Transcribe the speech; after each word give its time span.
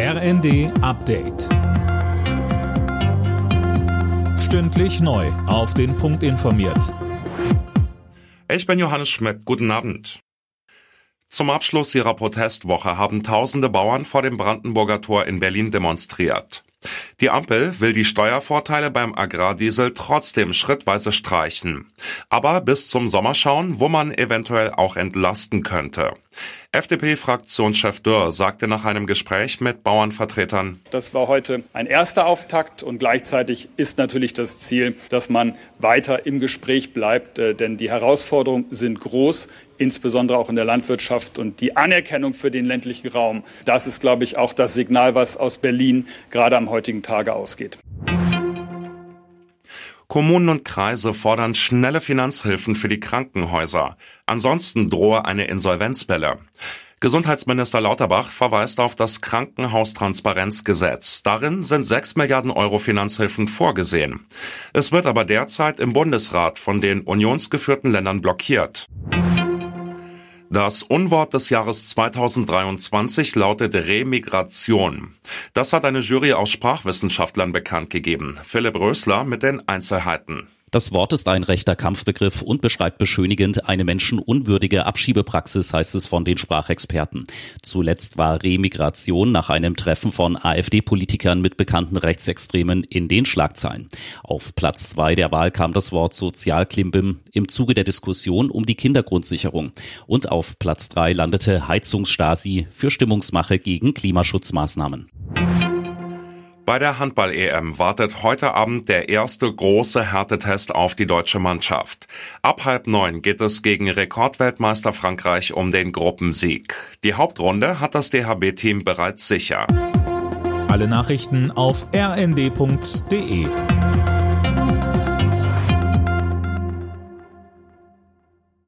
RND 0.00 0.70
Update. 0.80 1.48
Stündlich 4.38 5.00
neu. 5.00 5.26
Auf 5.48 5.74
den 5.74 5.96
Punkt 5.96 6.22
informiert. 6.22 6.94
Ich 8.48 8.64
bin 8.64 8.78
Johannes 8.78 9.08
Schmidt. 9.08 9.44
Guten 9.44 9.72
Abend. 9.72 10.20
Zum 11.26 11.50
Abschluss 11.50 11.96
ihrer 11.96 12.14
Protestwoche 12.14 12.96
haben 12.96 13.24
tausende 13.24 13.68
Bauern 13.68 14.04
vor 14.04 14.22
dem 14.22 14.36
Brandenburger 14.36 15.00
Tor 15.00 15.26
in 15.26 15.40
Berlin 15.40 15.72
demonstriert. 15.72 16.62
Die 17.20 17.30
Ampel 17.30 17.80
will 17.80 17.92
die 17.92 18.04
Steuervorteile 18.04 18.90
beim 18.90 19.14
Agrardiesel 19.14 19.92
trotzdem 19.94 20.52
schrittweise 20.52 21.10
streichen. 21.10 21.90
Aber 22.28 22.60
bis 22.60 22.88
zum 22.88 23.08
Sommer 23.08 23.34
schauen, 23.34 23.80
wo 23.80 23.88
man 23.88 24.12
eventuell 24.16 24.70
auch 24.70 24.96
entlasten 24.96 25.64
könnte. 25.64 26.12
FDP-Fraktionschef 26.70 28.00
Dürr 28.00 28.30
sagte 28.30 28.68
nach 28.68 28.84
einem 28.84 29.06
Gespräch 29.06 29.60
mit 29.60 29.82
Bauernvertretern, 29.82 30.78
Das 30.90 31.14
war 31.14 31.26
heute 31.26 31.64
ein 31.72 31.86
erster 31.86 32.26
Auftakt 32.26 32.82
und 32.82 32.98
gleichzeitig 32.98 33.70
ist 33.76 33.98
natürlich 33.98 34.34
das 34.34 34.58
Ziel, 34.58 34.94
dass 35.08 35.30
man 35.30 35.56
weiter 35.78 36.26
im 36.26 36.38
Gespräch 36.38 36.92
bleibt, 36.92 37.38
äh, 37.38 37.54
denn 37.54 37.78
die 37.78 37.90
Herausforderungen 37.90 38.66
sind 38.70 39.00
groß, 39.00 39.48
insbesondere 39.78 40.38
auch 40.38 40.48
in 40.48 40.56
der 40.56 40.64
Landwirtschaft 40.64 41.38
und 41.38 41.60
die 41.60 41.76
Anerkennung 41.76 42.34
für 42.34 42.50
den 42.50 42.64
ländlichen 42.64 43.08
Raum. 43.08 43.44
Das 43.64 43.86
ist, 43.86 44.00
glaube 44.00 44.24
ich, 44.24 44.36
auch 44.36 44.52
das 44.52 44.74
Signal, 44.74 45.14
was 45.14 45.36
aus 45.36 45.58
Berlin 45.58 46.06
gerade 46.30 46.56
am 46.56 46.70
heutigen 46.70 47.02
Tage 47.02 47.32
ausgeht. 47.32 47.78
Kommunen 50.08 50.48
und 50.48 50.64
Kreise 50.64 51.12
fordern 51.12 51.54
schnelle 51.54 52.00
Finanzhilfen 52.00 52.74
für 52.74 52.88
die 52.88 52.98
Krankenhäuser. 52.98 53.98
Ansonsten 54.24 54.88
drohe 54.88 55.26
eine 55.26 55.44
Insolvenzwelle. 55.44 56.38
Gesundheitsminister 57.00 57.80
Lauterbach 57.80 58.30
verweist 58.30 58.80
auf 58.80 58.96
das 58.96 59.20
Krankenhaustransparenzgesetz. 59.20 61.22
Darin 61.22 61.62
sind 61.62 61.84
6 61.84 62.16
Milliarden 62.16 62.50
Euro 62.50 62.80
Finanzhilfen 62.80 63.46
vorgesehen. 63.46 64.26
Es 64.72 64.90
wird 64.90 65.06
aber 65.06 65.24
derzeit 65.24 65.78
im 65.78 65.92
Bundesrat 65.92 66.58
von 66.58 66.80
den 66.80 67.02
unionsgeführten 67.02 67.92
Ländern 67.92 68.20
blockiert. 68.20 68.88
Das 70.50 70.82
Unwort 70.82 71.34
des 71.34 71.50
Jahres 71.50 71.90
2023 71.90 73.34
lautet 73.34 73.74
Remigration. 73.74 75.14
Das 75.52 75.74
hat 75.74 75.84
eine 75.84 75.98
Jury 75.98 76.32
aus 76.32 76.48
Sprachwissenschaftlern 76.48 77.52
bekannt 77.52 77.90
gegeben. 77.90 78.38
Philipp 78.42 78.76
Rösler 78.76 79.24
mit 79.24 79.42
den 79.42 79.68
Einzelheiten. 79.68 80.48
Das 80.70 80.92
Wort 80.92 81.14
ist 81.14 81.26
ein 81.28 81.44
rechter 81.44 81.76
Kampfbegriff 81.76 82.42
und 82.42 82.60
beschreibt 82.60 82.98
beschönigend 82.98 83.68
eine 83.68 83.84
menschenunwürdige 83.84 84.84
Abschiebepraxis, 84.84 85.72
heißt 85.72 85.94
es 85.94 86.06
von 86.06 86.24
den 86.24 86.36
Sprachexperten. 86.36 87.24
Zuletzt 87.62 88.18
war 88.18 88.42
Remigration 88.42 89.32
nach 89.32 89.48
einem 89.48 89.76
Treffen 89.76 90.12
von 90.12 90.36
AfD-Politikern 90.36 91.40
mit 91.40 91.56
bekannten 91.56 91.96
Rechtsextremen 91.96 92.84
in 92.84 93.08
den 93.08 93.24
Schlagzeilen. 93.24 93.88
Auf 94.22 94.54
Platz 94.54 94.90
zwei 94.90 95.14
der 95.14 95.32
Wahl 95.32 95.50
kam 95.50 95.72
das 95.72 95.92
Wort 95.92 96.12
Sozialklimbim 96.12 97.20
im 97.32 97.48
Zuge 97.48 97.72
der 97.72 97.84
Diskussion 97.84 98.50
um 98.50 98.66
die 98.66 98.74
Kindergrundsicherung. 98.74 99.72
Und 100.06 100.30
auf 100.30 100.58
Platz 100.58 100.90
drei 100.90 101.14
landete 101.14 101.66
Heizungsstasi 101.66 102.66
für 102.70 102.90
Stimmungsmache 102.90 103.58
gegen 103.58 103.94
Klimaschutzmaßnahmen. 103.94 105.06
Bei 106.68 106.78
der 106.78 106.98
Handball-EM 106.98 107.78
wartet 107.78 108.22
heute 108.22 108.52
Abend 108.52 108.90
der 108.90 109.08
erste 109.08 109.50
große 109.50 110.12
Härtetest 110.12 110.74
auf 110.74 110.94
die 110.94 111.06
deutsche 111.06 111.38
Mannschaft. 111.38 112.06
Ab 112.42 112.66
halb 112.66 112.86
neun 112.86 113.22
geht 113.22 113.40
es 113.40 113.62
gegen 113.62 113.88
Rekordweltmeister 113.88 114.92
Frankreich 114.92 115.54
um 115.54 115.70
den 115.70 115.92
Gruppensieg. 115.92 116.74
Die 117.04 117.14
Hauptrunde 117.14 117.80
hat 117.80 117.94
das 117.94 118.10
DHB-Team 118.10 118.84
bereits 118.84 119.26
sicher. 119.26 119.66
Alle 120.68 120.88
Nachrichten 120.88 121.50
auf 121.52 121.86
rnd.de 121.94 123.46